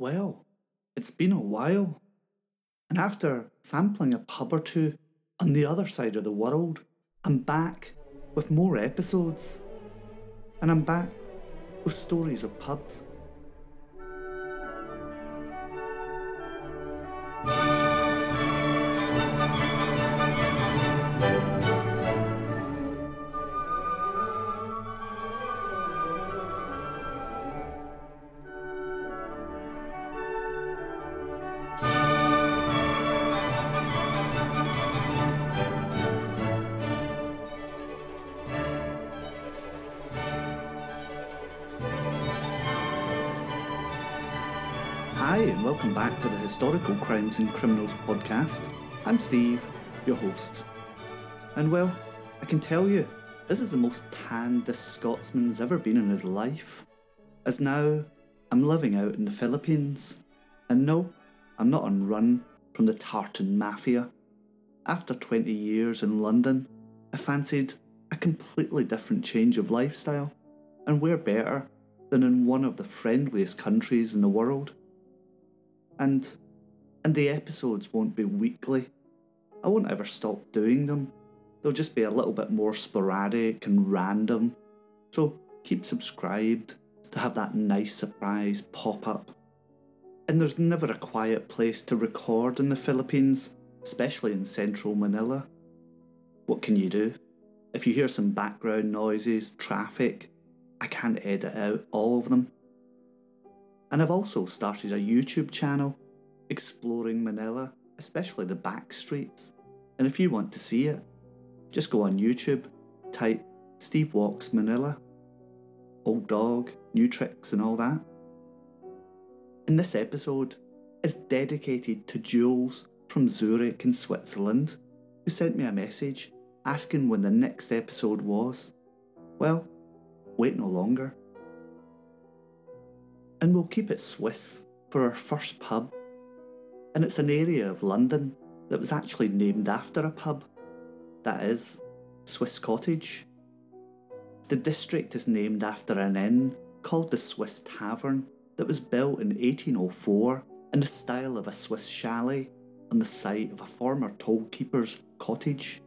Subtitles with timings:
[0.00, 0.46] Well,
[0.94, 2.00] it's been a while.
[2.88, 4.96] And after sampling a pub or two
[5.40, 6.84] on the other side of the world,
[7.24, 7.94] I'm back
[8.36, 9.60] with more episodes.
[10.62, 11.10] And I'm back
[11.82, 13.02] with stories of pubs.
[45.28, 48.72] Hi, and welcome back to the Historical Crimes and Criminals podcast.
[49.04, 49.62] I'm Steve,
[50.06, 50.64] your host.
[51.54, 51.94] And well,
[52.40, 53.06] I can tell you,
[53.46, 56.86] this is the most tanned this Scotsman's ever been in his life.
[57.44, 58.06] As now,
[58.50, 60.20] I'm living out in the Philippines.
[60.70, 61.12] And no,
[61.58, 62.42] I'm not on run
[62.72, 64.08] from the tartan mafia.
[64.86, 66.66] After 20 years in London,
[67.12, 67.74] I fancied
[68.10, 70.32] a completely different change of lifestyle.
[70.86, 71.68] And where better
[72.08, 74.72] than in one of the friendliest countries in the world?
[75.98, 76.36] And
[77.04, 78.90] and the episodes won't be weekly.
[79.62, 81.12] I won't ever stop doing them.
[81.62, 84.56] They'll just be a little bit more sporadic and random.
[85.12, 86.74] So keep subscribed
[87.10, 89.34] to have that nice surprise pop up.
[90.28, 95.46] And there's never a quiet place to record in the Philippines, especially in central Manila.
[96.46, 97.14] What can you do?
[97.72, 100.30] If you hear some background noises, traffic,
[100.80, 102.50] I can't edit out all of them.
[103.90, 105.98] And I've also started a YouTube channel
[106.50, 109.52] exploring Manila, especially the back streets.
[109.98, 111.02] And if you want to see it,
[111.70, 112.64] just go on YouTube,
[113.12, 113.44] type
[113.78, 114.98] Steve Walks Manila,
[116.04, 118.00] Old Dog, New Tricks, and all that.
[119.66, 120.56] And this episode
[121.02, 124.76] is dedicated to Jules from Zurich in Switzerland,
[125.24, 126.32] who sent me a message
[126.64, 128.72] asking when the next episode was.
[129.38, 129.66] Well,
[130.36, 131.14] wait no longer.
[133.40, 135.92] And we'll keep it Swiss for our first pub.
[136.94, 138.34] And it's an area of London
[138.68, 140.44] that was actually named after a pub.
[141.22, 141.80] That is,
[142.24, 143.26] Swiss Cottage.
[144.48, 148.26] The district is named after an inn called the Swiss Tavern
[148.56, 152.50] that was built in 1804 in the style of a Swiss chalet
[152.90, 155.82] on the site of a former tollkeeper's cottage.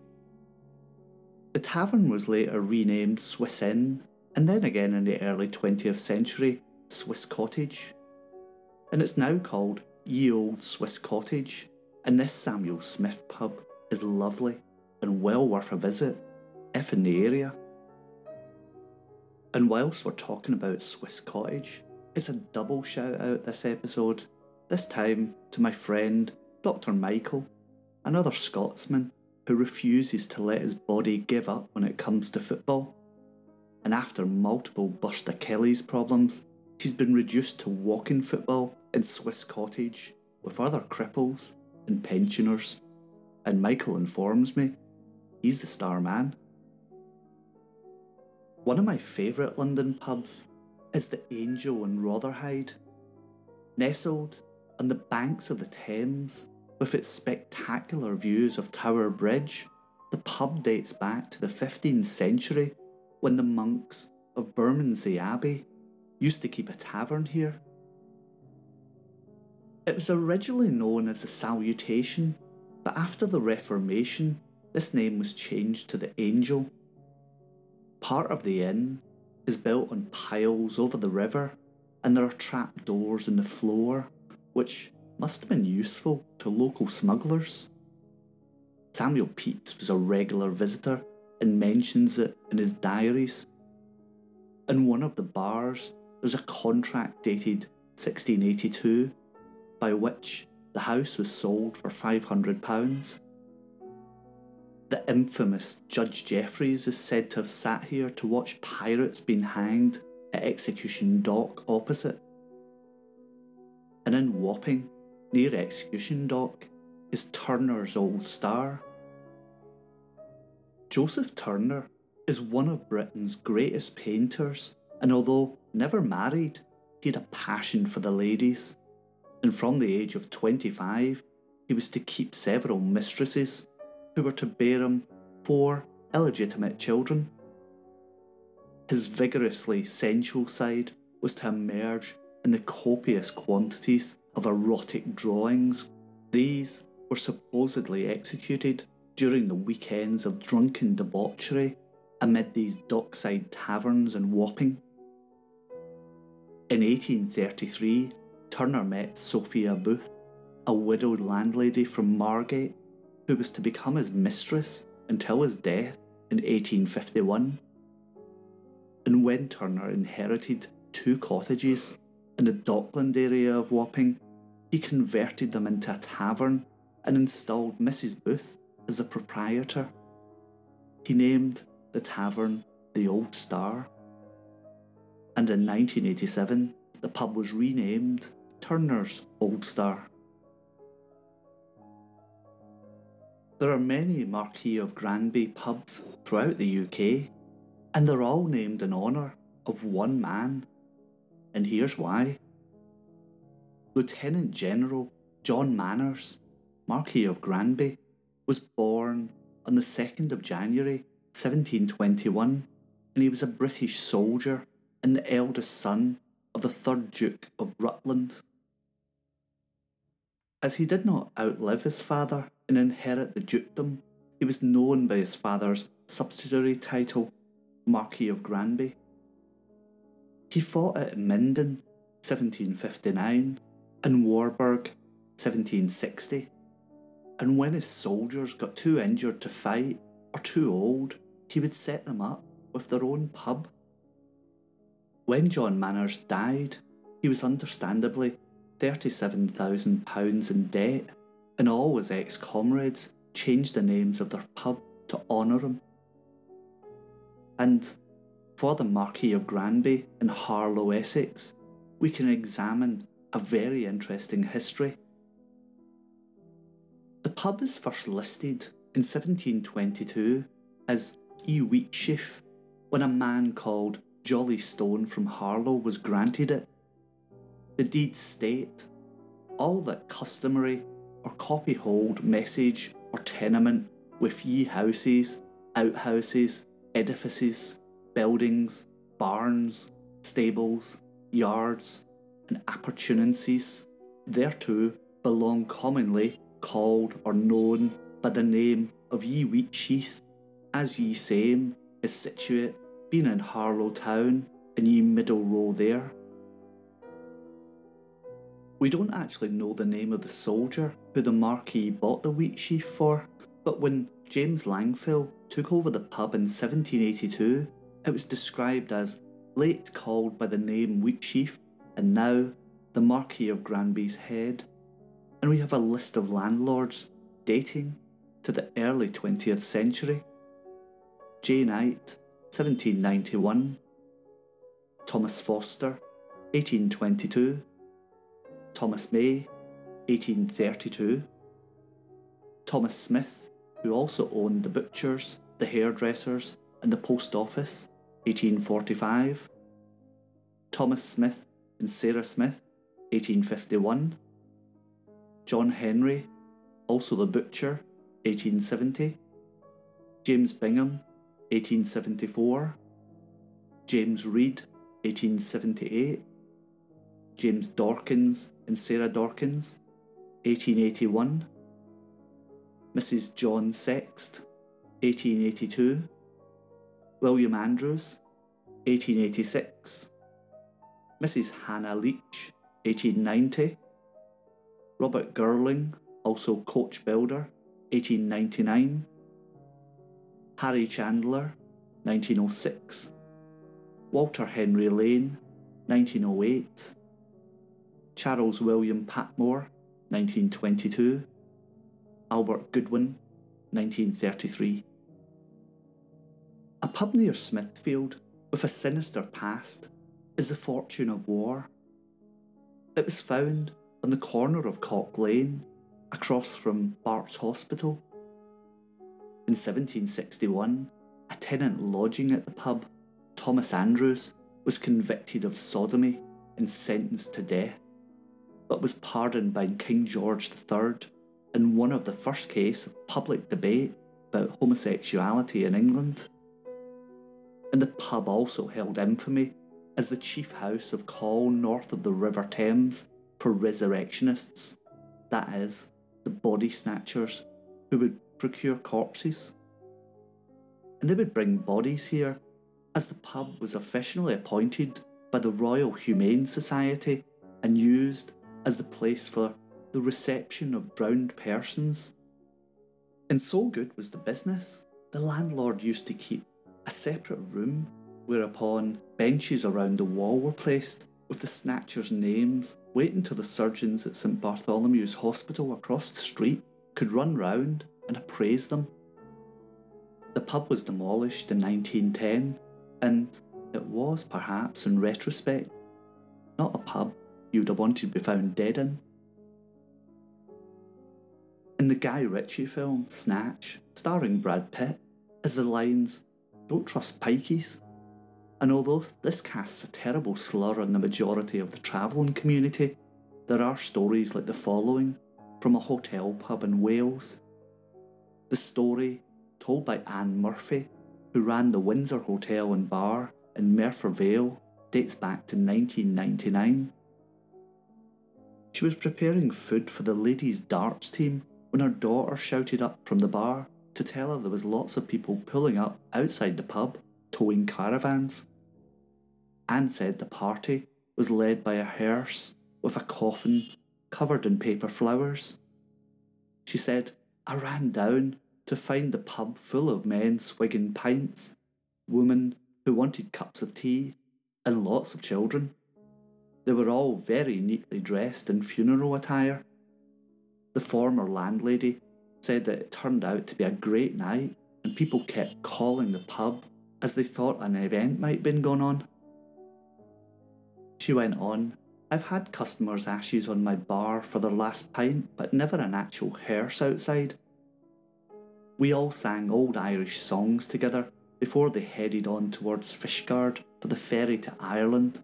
[1.53, 4.03] The tavern was later renamed Swiss Inn
[4.35, 7.93] and then again in the early 20th century Swiss Cottage.
[8.91, 11.69] And it's now called Ye Old Swiss Cottage,
[12.03, 14.57] and this Samuel Smith pub is lovely
[15.01, 16.17] and well worth a visit,
[16.75, 17.55] if in the area.
[19.53, 21.81] And whilst we're talking about Swiss Cottage,
[22.13, 24.25] it's a double shout out this episode,
[24.67, 26.31] this time to my friend
[26.61, 26.91] Dr.
[26.91, 27.47] Michael,
[28.03, 29.11] another Scotsman
[29.47, 32.95] who refuses to let his body give up when it comes to football.
[33.83, 36.45] And after multiple burst Achilles problems,
[36.81, 41.51] He's been reduced to walking football in Swiss Cottage with other cripples
[41.85, 42.81] and pensioners,
[43.45, 44.71] and Michael informs me
[45.43, 46.35] he's the star man.
[48.63, 50.45] One of my favourite London pubs
[50.91, 52.71] is the Angel in Rotherhithe.
[53.77, 54.39] Nestled
[54.79, 56.47] on the banks of the Thames
[56.79, 59.67] with its spectacular views of Tower Bridge,
[60.09, 62.73] the pub dates back to the 15th century
[63.19, 65.67] when the monks of Bermondsey Abbey
[66.21, 67.59] used to keep a tavern here.
[69.87, 72.35] It was originally known as the Salutation,
[72.83, 74.39] but after the Reformation,
[74.71, 76.69] this name was changed to the Angel.
[78.01, 79.01] Part of the inn
[79.47, 81.57] is built on piles over the river,
[82.03, 84.09] and there are trap doors in the floor,
[84.53, 87.69] which must have been useful to local smugglers.
[88.93, 91.03] Samuel Pepys was a regular visitor
[91.39, 93.47] and mentions it in his diaries.
[94.69, 97.65] In one of the bars, there's a contract dated
[97.95, 99.11] 1682
[99.79, 103.19] by which the house was sold for £500.
[104.89, 109.99] The infamous Judge Jeffreys is said to have sat here to watch pirates being hanged
[110.33, 112.21] at Execution Dock opposite.
[114.05, 114.89] And in Wapping,
[115.31, 116.65] near Execution Dock,
[117.11, 118.81] is Turner's Old Star.
[120.89, 121.89] Joseph Turner
[122.27, 126.59] is one of Britain's greatest painters, and although Never married,
[127.01, 128.77] he had a passion for the ladies,
[129.41, 131.23] and from the age of 25,
[131.67, 133.67] he was to keep several mistresses
[134.15, 135.03] who were to bear him
[135.43, 137.29] four illegitimate children.
[138.89, 140.91] His vigorously sensual side
[141.21, 145.89] was to emerge in the copious quantities of erotic drawings.
[146.31, 148.83] These were supposedly executed
[149.15, 151.77] during the weekends of drunken debauchery
[152.19, 154.81] amid these dockside taverns in Wapping.
[156.71, 158.13] In 1833,
[158.49, 160.09] Turner met Sophia Booth,
[160.65, 162.77] a widowed landlady from Margate,
[163.27, 165.97] who was to become his mistress until his death
[166.29, 167.59] in 1851.
[169.05, 171.97] And when Turner inherited two cottages
[172.39, 174.21] in the Dockland area of Wapping,
[174.71, 176.65] he converted them into a tavern
[177.03, 178.23] and installed Mrs.
[178.23, 178.57] Booth
[178.87, 179.89] as the proprietor.
[181.03, 182.63] He named the tavern
[182.93, 183.89] the Old Star.
[185.35, 188.29] And in 1987, the pub was renamed
[188.59, 190.09] Turner's Old Star.
[193.59, 197.29] There are many Marquis of Granby pubs throughout the UK,
[197.93, 199.35] and they're all named in honour
[199.65, 200.65] of one man.
[201.53, 202.39] And here's why.
[203.93, 205.11] Lieutenant General
[205.43, 206.39] John Manners,
[206.87, 207.99] Marquis of Granby,
[208.45, 209.29] was born
[209.65, 212.67] on the 2nd of January 1721,
[213.15, 214.67] and he was a British soldier
[215.03, 216.17] and the eldest son
[216.53, 218.41] of the 3rd Duke of Rutland.
[220.61, 224.03] As he did not outlive his father and inherit the dukedom,
[224.39, 227.31] he was known by his father's subsidiary title,
[227.85, 228.95] Marquis of Granby.
[230.49, 231.81] He fought at Minden,
[232.23, 233.59] 1759,
[234.03, 234.91] and Warburg,
[235.37, 236.49] 1760,
[237.39, 239.99] and when his soldiers got too injured to fight
[240.33, 241.15] or too old,
[241.47, 243.67] he would set them up with their own pub.
[245.31, 246.75] When John Manners died,
[247.21, 248.33] he was understandably
[248.79, 251.05] £37,000 in debt,
[251.57, 255.79] and all his ex comrades changed the names of their pub to honour him.
[257.57, 257.89] And
[258.57, 261.53] for the Marquis of Granby in Harlow, Essex,
[261.97, 264.97] we can examine a very interesting history.
[267.23, 270.43] The pub is first listed in 1722
[270.89, 271.15] as
[271.47, 272.41] E Wheatsheaf
[272.89, 276.67] when a man called Jolly Stone from Harlow was granted it.
[277.77, 278.85] The deeds state
[279.57, 280.83] all that customary
[281.23, 283.87] or copyhold messuage or tenement
[284.19, 285.41] with ye houses,
[285.75, 286.65] outhouses,
[286.95, 287.79] edifices,
[288.13, 288.85] buildings,
[289.17, 289.91] barns,
[290.21, 290.97] stables,
[291.31, 292.05] yards,
[292.49, 293.85] and appurtenances
[294.27, 297.91] thereto belong commonly called or known
[298.21, 300.21] by the name of ye Wheatsheaf,
[300.73, 302.75] as ye same is situate,
[303.11, 306.11] being in Harlow town, and ye middle row there.
[308.79, 312.81] We don't actually know the name of the soldier who the Marquis bought the Wheatsheaf
[312.81, 313.27] for,
[313.63, 317.67] but when James Langfill took over the pub in 1782,
[318.05, 319.21] it was described as
[319.55, 321.59] late called by the name Wheatsheaf
[321.95, 322.51] and now
[322.93, 324.63] the Marquis of Granby's Head.
[325.41, 327.11] And we have a list of landlords
[327.45, 327.97] dating
[328.43, 330.23] to the early 20th century.
[331.41, 331.65] J.
[331.65, 332.15] Knight,
[332.51, 333.77] 1791.
[335.05, 336.01] Thomas Foster,
[336.51, 337.61] 1822.
[338.73, 339.47] Thomas May,
[340.09, 341.23] 1832.
[342.65, 343.51] Thomas Smith,
[343.81, 347.87] who also owned the butchers, the hairdressers, and the post office,
[348.25, 349.49] 1845.
[350.71, 351.47] Thomas Smith
[351.79, 352.61] and Sarah Smith,
[353.11, 354.17] 1851.
[355.45, 356.27] John Henry,
[356.87, 357.79] also the butcher,
[358.25, 359.17] 1870.
[360.25, 360.99] James Bingham,
[361.51, 362.77] 1874.
[363.85, 364.61] James Reed,
[365.03, 366.23] 1878.
[367.35, 369.77] James Dorkins and Sarah Dorkins,
[370.45, 371.45] 1881.
[372.95, 373.35] Mrs.
[373.35, 374.41] John Sext,
[375.01, 376.07] 1882.
[377.19, 378.17] William Andrews,
[378.85, 380.09] 1886.
[381.21, 381.53] Mrs.
[381.65, 382.53] Hannah Leach,
[382.83, 383.77] 1890.
[384.99, 385.93] Robert Girling,
[386.23, 387.49] also coach builder,
[387.91, 389.05] 1899.
[390.61, 391.55] Harry Chandler,
[392.03, 393.09] 1906.
[394.11, 395.39] Walter Henry Lane,
[395.87, 396.93] 1908.
[398.15, 399.71] Charles William Patmore,
[400.09, 401.23] 1922.
[402.29, 403.15] Albert Goodwin,
[403.71, 404.85] 1933.
[406.83, 408.17] A pub near Smithfield
[408.51, 409.87] with a sinister past
[410.37, 411.71] is the Fortune of War.
[412.95, 413.71] It was found
[414.03, 415.65] on the corner of Cock Lane,
[416.11, 418.03] across from Bart's Hospital.
[419.47, 420.89] In 1761,
[421.29, 422.85] a tenant lodging at the pub,
[423.35, 424.31] Thomas Andrews,
[424.65, 426.19] was convicted of sodomy
[426.57, 427.79] and sentenced to death
[428.71, 430.93] but was pardoned by King George III
[431.53, 433.93] in one of the first cases of public debate
[434.29, 436.29] about homosexuality in England.
[437.73, 439.55] And the pub also held infamy
[439.97, 443.09] as the chief house of call north of the River Thames
[443.41, 444.77] for resurrectionists,
[445.31, 445.89] that is,
[446.23, 447.43] the body snatchers
[447.89, 449.53] who would procure corpses.
[450.99, 452.39] And they would bring bodies here,
[452.95, 454.99] as the pub was officially appointed
[455.31, 457.23] by the Royal Humane Society
[457.61, 458.31] and used
[458.65, 459.53] as the place for
[459.91, 462.13] the reception of drowned persons.
[463.29, 466.43] And so good was the business, the landlord used to keep
[466.87, 467.85] a separate room
[468.25, 474.07] whereupon benches around the wall were placed with the snatchers' names, waiting till the surgeons
[474.07, 476.63] at St Bartholomew's Hospital across the street
[476.95, 478.89] could run round and appraise them.
[480.33, 482.59] The pub was demolished in 1910,
[483.01, 483.29] and
[483.73, 485.71] it was perhaps, in retrospect,
[486.59, 487.13] not a pub
[487.53, 488.99] you would have wanted to be found dead in.
[491.79, 494.99] In the Guy Ritchie film Snatch, starring Brad Pitt,
[495.45, 496.25] is the lines,
[496.67, 497.79] Don't trust pikeys.
[498.59, 502.97] And although this casts a terrible slur on the majority of the travelling community,
[503.47, 505.15] there are stories like the following
[505.61, 507.37] from a hotel pub in Wales.
[508.51, 509.21] The story,
[509.61, 510.89] told by Anne Murphy,
[511.31, 516.91] who ran the Windsor Hotel and Bar in Merthyr Vale, dates back to 1999.
[518.73, 523.19] She was preparing food for the ladies' darts team when her daughter shouted up from
[523.19, 526.97] the bar to tell her there was lots of people pulling up outside the pub,
[527.31, 528.47] towing caravans.
[529.69, 533.67] Anne said the party was led by a hearse with a coffin
[534.09, 535.59] covered in paper flowers.
[536.65, 537.11] She said,
[537.47, 538.40] I ran down
[538.71, 541.57] to find the pub full of men swigging pints,
[542.07, 544.15] women who wanted cups of tea,
[544.65, 545.75] and lots of children.
[546.63, 549.65] They were all very neatly dressed in funeral attire.
[550.73, 551.99] The former landlady
[552.39, 556.19] said that it turned out to be a great night and people kept calling the
[556.19, 556.63] pub
[557.01, 559.05] as they thought an event might have been going on.
[560.97, 561.75] She went on,
[562.09, 566.37] I've had customers' ashes on my bar for their last pint, but never an actual
[566.47, 567.35] hearse outside.
[568.77, 573.95] We all sang old Irish songs together before they headed on towards Fishguard for the
[573.95, 575.23] ferry to Ireland.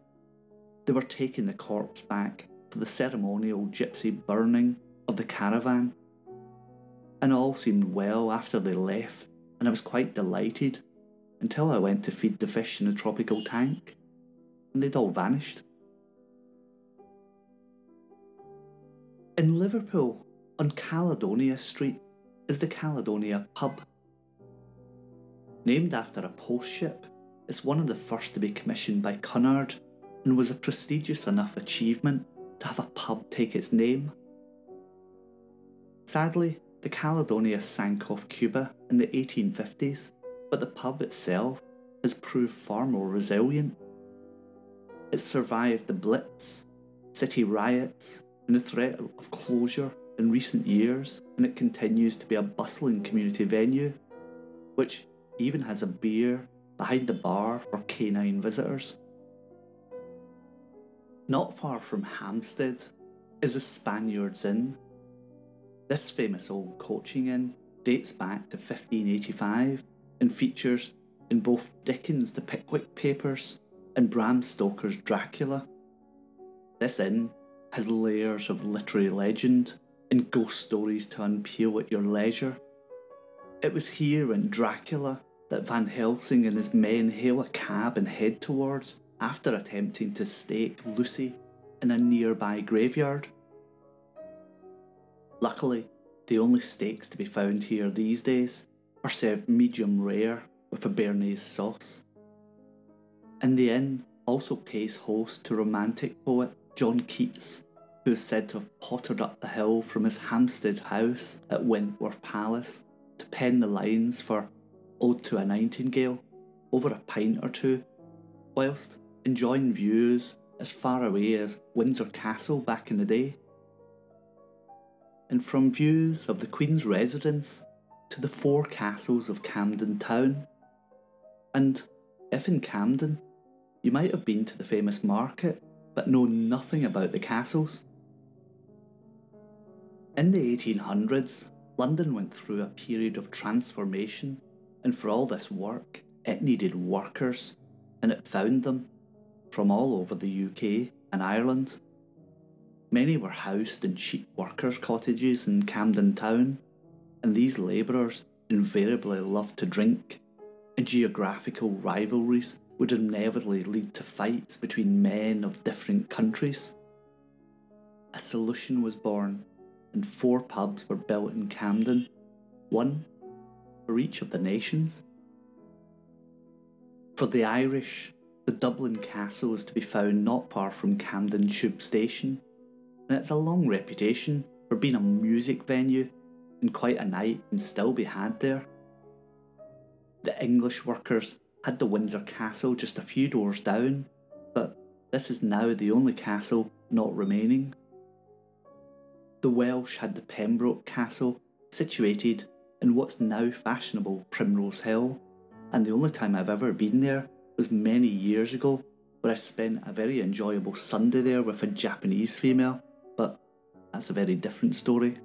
[0.86, 4.78] They were taking the corpse back for the ceremonial gypsy burning
[5.08, 5.94] of the caravan.
[7.22, 9.28] And all seemed well after they left,
[9.60, 10.80] and I was quite delighted
[11.40, 13.96] until I went to feed the fish in the tropical tank,
[14.74, 15.62] and they'd all vanished.
[19.38, 20.26] In Liverpool,
[20.58, 22.00] on Caledonia Street,
[22.48, 23.82] is the Caledonia Pub.
[25.66, 27.06] Named after a post ship,
[27.48, 29.76] it's one of the first to be commissioned by Cunard
[30.24, 32.26] and was a prestigious enough achievement
[32.60, 34.12] to have a pub take its name.
[36.06, 40.12] Sadly, the Caledonia sank off Cuba in the 1850s,
[40.50, 41.62] but the pub itself
[42.02, 43.76] has proved far more resilient.
[45.12, 46.66] It survived the Blitz,
[47.14, 52.36] city riots, and the threat of closure in recent years, and it continues to be
[52.36, 53.94] a bustling community venue,
[54.76, 55.06] which
[55.40, 56.48] even has a beer
[56.78, 58.96] behind the bar for canine visitors.
[61.28, 62.84] Not far from Hampstead
[63.42, 64.78] is the Spaniards Inn,
[65.88, 69.84] this famous old coaching inn dates back to 1585
[70.20, 70.92] and features
[71.30, 73.60] in both Dickens' The Pickwick Papers
[73.96, 75.68] and Bram Stoker's Dracula.
[76.80, 77.30] This inn
[77.74, 79.76] has layers of literary legend
[80.10, 82.58] and ghost stories to unpeel at your leisure.
[83.62, 88.08] It was here in Dracula that Van Helsing and his men hail a cab and
[88.08, 91.36] head towards after attempting to stake Lucy
[91.82, 93.28] in a nearby graveyard.
[95.40, 95.88] Luckily,
[96.28, 98.68] the only steaks to be found here these days
[99.04, 102.04] are served medium rare with a Béarnaise sauce.
[103.42, 107.64] And the inn also pays host to romantic poet John Keats,
[108.08, 112.22] who is said to have pottered up the hill from his Hampstead house at Wentworth
[112.22, 112.86] Palace
[113.18, 114.48] to pen the lines for
[115.02, 116.24] Ode to a Nightingale
[116.72, 117.84] over a pint or two,
[118.56, 118.96] whilst
[119.26, 123.36] enjoying views as far away as Windsor Castle back in the day
[125.30, 127.66] and from views of the Queen's residence
[128.10, 130.48] to the four castles of Camden Town.
[131.54, 131.84] And
[132.32, 133.20] if in Camden,
[133.84, 135.62] you might have been to the famous market
[135.98, 137.84] but know nothing about the castles.
[140.18, 144.42] In the 1800s, London went through a period of transformation,
[144.84, 147.56] and for all this work, it needed workers,
[148.02, 148.88] and it found them
[149.52, 151.78] from all over the UK and Ireland.
[152.90, 156.58] Many were housed in cheap workers' cottages in Camden Town,
[157.22, 160.20] and these labourers invariably loved to drink,
[160.80, 166.74] and geographical rivalries would inevitably lead to fights between men of different countries.
[168.16, 169.46] A solution was born,
[169.98, 172.08] and four pubs were built in Camden,
[172.70, 173.04] one
[173.88, 175.02] for each of the nations.
[177.16, 178.14] For the Irish,
[178.46, 182.40] the Dublin Castle is to be found not far from Camden Tube Station,
[183.10, 186.10] and it's a long reputation for being a music venue,
[186.62, 188.68] and quite a night can still be had there.
[190.22, 194.06] The English workers had the Windsor Castle just a few doors down,
[194.54, 194.78] but
[195.10, 197.74] this is now the only castle not remaining.
[199.42, 201.42] The Welsh had the Pembroke Castle,
[201.72, 202.46] situated
[202.82, 205.22] in what's now fashionable Primrose Hill,
[205.72, 208.84] and the only time I've ever been there was many years ago,
[209.22, 212.82] where I spent a very enjoyable Sunday there with a Japanese female,
[213.16, 213.40] but
[213.94, 215.18] that's a very different story.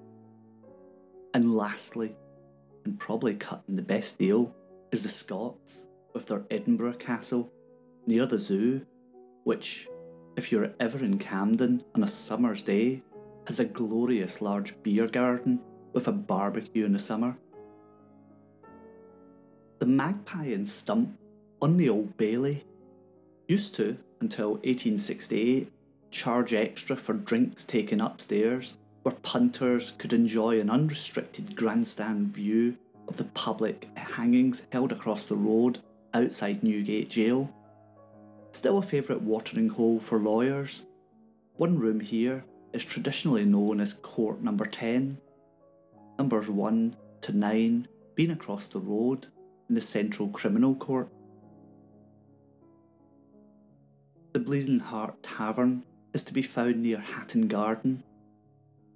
[1.33, 2.15] And lastly,
[2.85, 4.55] and probably cutting the best deal,
[4.91, 7.51] is the Scots with their Edinburgh Castle
[8.07, 8.85] near the zoo,
[9.45, 9.89] which,
[10.37, 13.03] if you're ever in Camden on a summer's day,
[13.47, 15.61] has a glorious large beer garden
[15.93, 17.37] with a barbecue in the summer.
[19.79, 21.19] The Magpie and Stump
[21.61, 22.65] on the Old Bailey
[23.49, 25.71] used to, until 1868,
[26.11, 32.77] charge extra for drinks taken upstairs, where punters could enjoy an unrestricted grandstand view
[33.09, 35.81] of the public hangings held across the road
[36.15, 37.53] outside Newgate Jail.
[38.53, 40.83] Still a favourite watering hole for lawyers.
[41.57, 45.19] One room here is traditionally known as Court Number 10,
[46.19, 49.27] numbers 1 to 9 being across the road
[49.69, 51.09] in the Central Criminal Court.
[54.33, 58.03] The Bleeding Heart Tavern is to be found near Hatton Garden.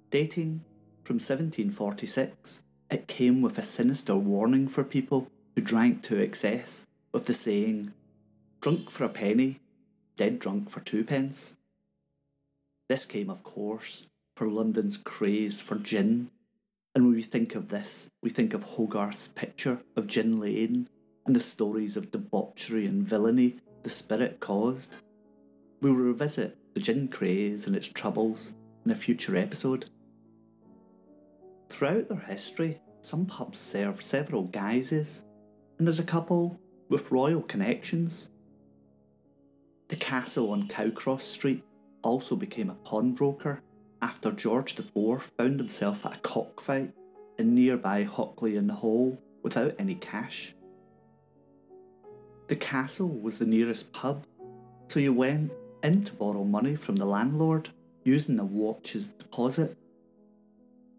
[0.09, 0.63] Dating
[1.03, 7.25] from 1746, it came with a sinister warning for people who drank to excess with
[7.25, 7.93] the saying,
[8.61, 9.59] drunk for a penny,
[10.15, 11.56] dead drunk for twopence.
[12.89, 16.31] This came, of course, for London's craze for gin,
[16.95, 20.87] and when we think of this, we think of Hogarth's picture of Gin Lane
[21.25, 24.99] and the stories of debauchery and villainy the spirit caused.
[25.81, 28.53] We will revisit the gin craze and its troubles
[28.85, 29.89] in a future episode.
[31.69, 35.25] Throughout their history, some pubs serve several guises,
[35.77, 36.59] and there's a couple
[36.89, 38.29] with royal connections.
[39.89, 41.63] The castle on Cowcross Street
[42.03, 43.61] also became a pawnbroker
[44.01, 46.93] after George IV found himself at a cockfight
[47.37, 50.53] in nearby Hockley in Hole without any cash.
[52.47, 54.25] The castle was the nearest pub,
[54.87, 55.51] so you went
[55.83, 57.69] in to borrow money from the landlord
[58.03, 59.77] using the watch as deposit.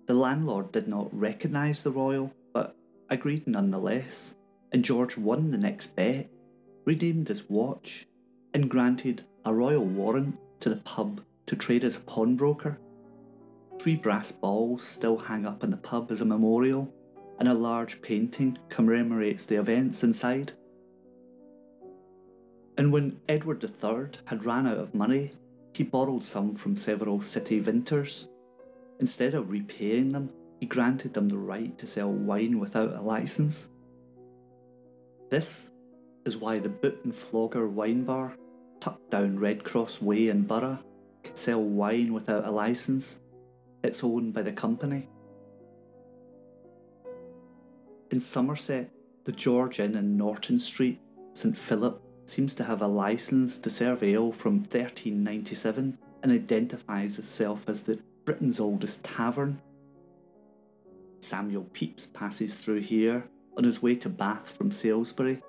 [0.06, 2.76] The landlord did not recognise the royal, but
[3.08, 4.34] agreed nonetheless
[4.72, 6.28] and George won the next bet,
[6.84, 8.06] redeemed his watch,
[8.52, 12.78] and granted a royal warrant to the pub to trade as a pawnbroker.
[13.80, 16.92] Three brass balls still hang up in the pub as a memorial,
[17.38, 20.52] and a large painting commemorates the events inside.
[22.76, 25.32] And when Edward III had ran out of money,
[25.74, 28.28] he borrowed some from several city vintners.
[29.00, 33.70] Instead of repaying them, he granted them the right to sell wine without a license.
[35.30, 35.70] This
[36.24, 38.36] is why the Boot and Flogger wine bar,
[38.80, 40.78] tucked down Red Cross Way in Borough,
[41.22, 43.20] can sell wine without a licence.
[43.82, 45.08] It's owned by the company.
[48.10, 48.90] In Somerset,
[49.24, 51.00] the George Inn in Norton Street,
[51.34, 57.64] St Philip, seems to have a licence to serve ale from 1397 and identifies itself
[57.68, 59.60] as the Britain's oldest tavern.
[61.20, 65.42] Samuel Pepys passes through here on his way to Bath from Salisbury,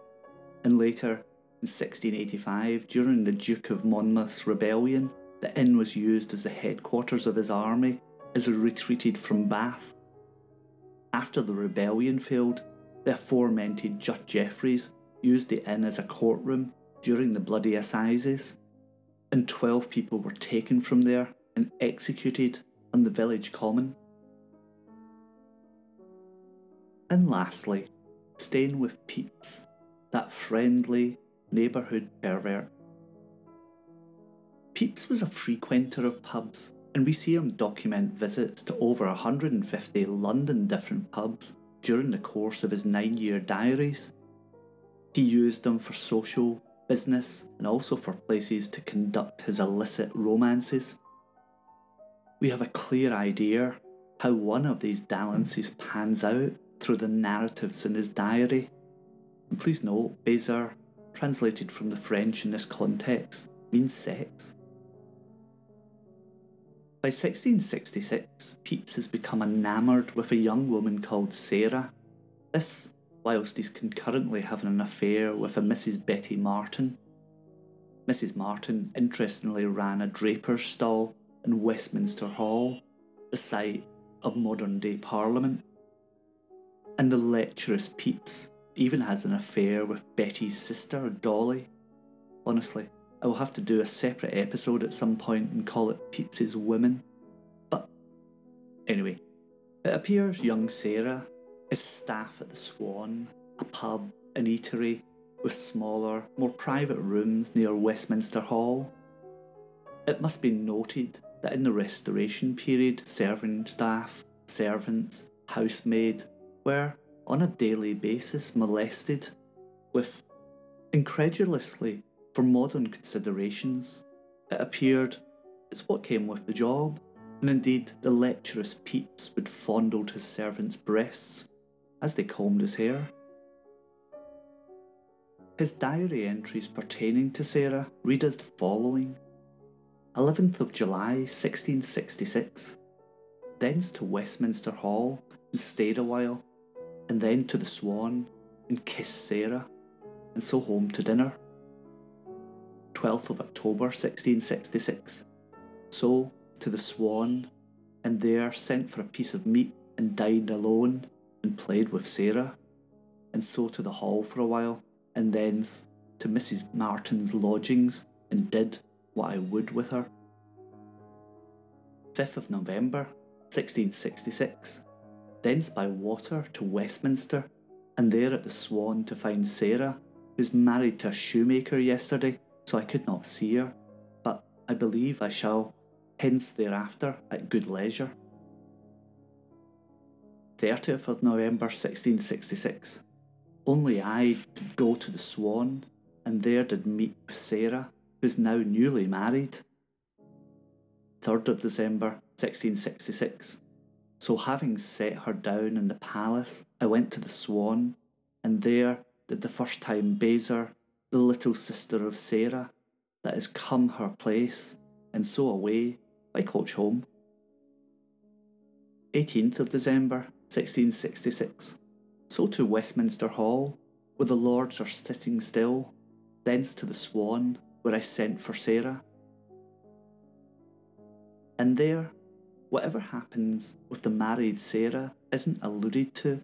[0.64, 1.26] and later,
[1.62, 7.28] in 1685, during the Duke of Monmouth's rebellion, the inn was used as the headquarters
[7.28, 8.00] of his army
[8.34, 9.94] as he retreated from Bath.
[11.12, 12.62] After the rebellion failed,
[13.04, 18.58] the aforementioned Judge Jeffreys used the inn as a courtroom during the bloody assizes,
[19.30, 22.60] and 12 people were taken from there and executed
[22.94, 23.98] on the village common.
[27.10, 27.88] And lastly,
[28.38, 29.68] staying with Pepys,
[30.12, 31.18] that friendly
[31.52, 32.72] neighbourhood pervert.
[34.74, 40.06] Pepys was a frequenter of pubs, and we see him document visits to over 150
[40.06, 44.14] London different pubs during the course of his nine year diaries.
[45.14, 50.98] He used them for social, business, and also for places to conduct his illicit romances.
[52.40, 53.76] We have a clear idea
[54.22, 58.70] how one of these dalliances pans out through the narratives in his diary.
[59.50, 60.76] And please note, besar
[61.14, 64.54] translated from the French in this context, means sex.
[67.02, 71.94] By 1666, Pepys has become enamoured with a young woman called Sarah.
[72.52, 72.94] This,
[73.24, 76.06] whilst he's concurrently having an affair with a Mrs.
[76.06, 76.98] Betty Martin.
[78.06, 78.36] Mrs.
[78.36, 82.82] Martin interestingly ran a draper's stall in Westminster Hall,
[83.32, 83.86] the site
[84.22, 85.64] of modern day Parliament.
[86.98, 91.68] And the lecherous Pepys even has an affair with Betty's sister, Dolly.
[92.46, 92.90] Honestly,
[93.22, 96.56] I will have to do a separate episode at some point and call it Pepys's
[96.56, 97.04] Women.
[97.70, 97.90] But
[98.88, 99.20] anyway,
[99.84, 101.28] it appears young Sarah
[101.70, 103.28] is staff at the Swan,
[103.60, 105.02] a pub an eatery
[105.44, 108.94] with smaller, more private rooms near Westminster Hall.
[110.08, 116.24] It must be noted that in the Restoration period, serving staff, servants, housemaid
[116.64, 116.96] were,
[117.30, 119.30] on a daily basis, molested
[119.94, 120.24] with,
[120.92, 124.04] incredulously, for modern considerations,
[124.52, 125.18] it appeared
[125.72, 127.00] it's what came with the job,
[127.42, 131.48] and indeed the lecherous Pepys would fondle his servants' breasts
[132.02, 133.10] as they combed his hair.
[135.60, 139.18] His diary entries pertaining to Sarah read as the following
[140.16, 142.78] 11th of July 1666,
[143.60, 146.44] thence to Westminster Hall and stayed a while,
[147.10, 148.28] and then to the Swan
[148.70, 149.66] and kissed Sarah,
[150.34, 151.34] and so home to dinner.
[152.94, 155.26] 12th of October 1666,
[155.90, 157.50] so to the Swan,
[158.04, 161.06] and there sent for a piece of meat and dined alone
[161.42, 162.56] and played with Sarah,
[163.34, 164.84] and so to the hall for a while,
[165.16, 165.86] and thence
[166.20, 166.74] to Mrs.
[166.74, 168.80] Martin's lodgings and did
[169.14, 170.10] what I would with her.
[172.14, 173.08] 5th of November
[173.52, 174.84] 1666,
[175.42, 177.50] thence by water to Westminster,
[177.98, 179.98] and there at the Swan to find Sarah,
[180.38, 183.74] who's married to a shoemaker yesterday, so I could not see her,
[184.24, 185.76] but I believe I shall,
[186.20, 188.12] hence thereafter, at good leisure.
[190.58, 193.04] 30th of November 1666.
[193.66, 195.86] Only I did go to the Swan,
[196.26, 197.90] and there did meet Sarah,
[198.22, 199.60] who's now newly married.
[201.22, 203.62] 3rd of December 1666.
[204.20, 207.96] So having set her down in the palace, I went to the Swan,
[208.44, 210.74] and there did the first time besar,
[211.10, 212.72] the little sister of Sarah,
[213.24, 214.78] that is come her place,
[215.14, 216.00] and so away
[216.34, 217.06] by coach home.
[219.14, 221.80] 18th of December 1666.
[222.28, 223.80] So to Westminster Hall,
[224.18, 225.94] where the lords are sitting still,
[226.44, 229.02] thence to the Swan, where I sent for Sarah.
[231.58, 232.12] And there,
[232.70, 236.44] whatever happens with the married Sarah isn't alluded to,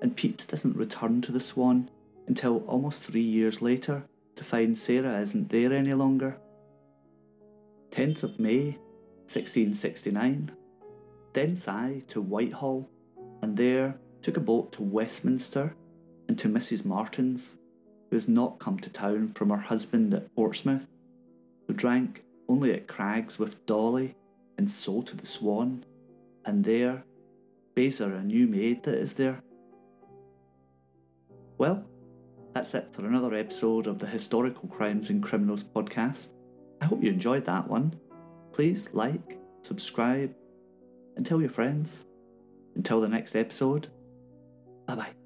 [0.00, 1.88] and Pepys doesn't return to the Swan
[2.26, 4.04] until almost three years later
[4.36, 6.38] to find Sarah isn't there any longer.
[7.90, 8.78] 10th of May,
[9.28, 10.52] 1669.
[11.34, 12.88] Thence I to Whitehall,
[13.40, 15.74] and there took a boat to Westminster
[16.28, 16.84] and to Mrs.
[16.84, 17.58] Martin's,
[18.10, 20.88] who has not come to town from her husband at Portsmouth,
[21.66, 24.14] who drank only at Cragg's with Dolly,
[24.58, 25.84] and so to the Swan,
[26.44, 27.04] and there
[27.74, 29.42] besar a new maid that is there.
[31.58, 31.84] Well,
[32.52, 36.32] that's it for another episode of the Historical Crimes and Criminals podcast.
[36.80, 37.94] I hope you enjoyed that one.
[38.52, 40.34] Please like, subscribe,
[41.16, 42.06] and tell your friends.
[42.74, 43.88] Until the next episode,
[44.86, 45.21] bye bye.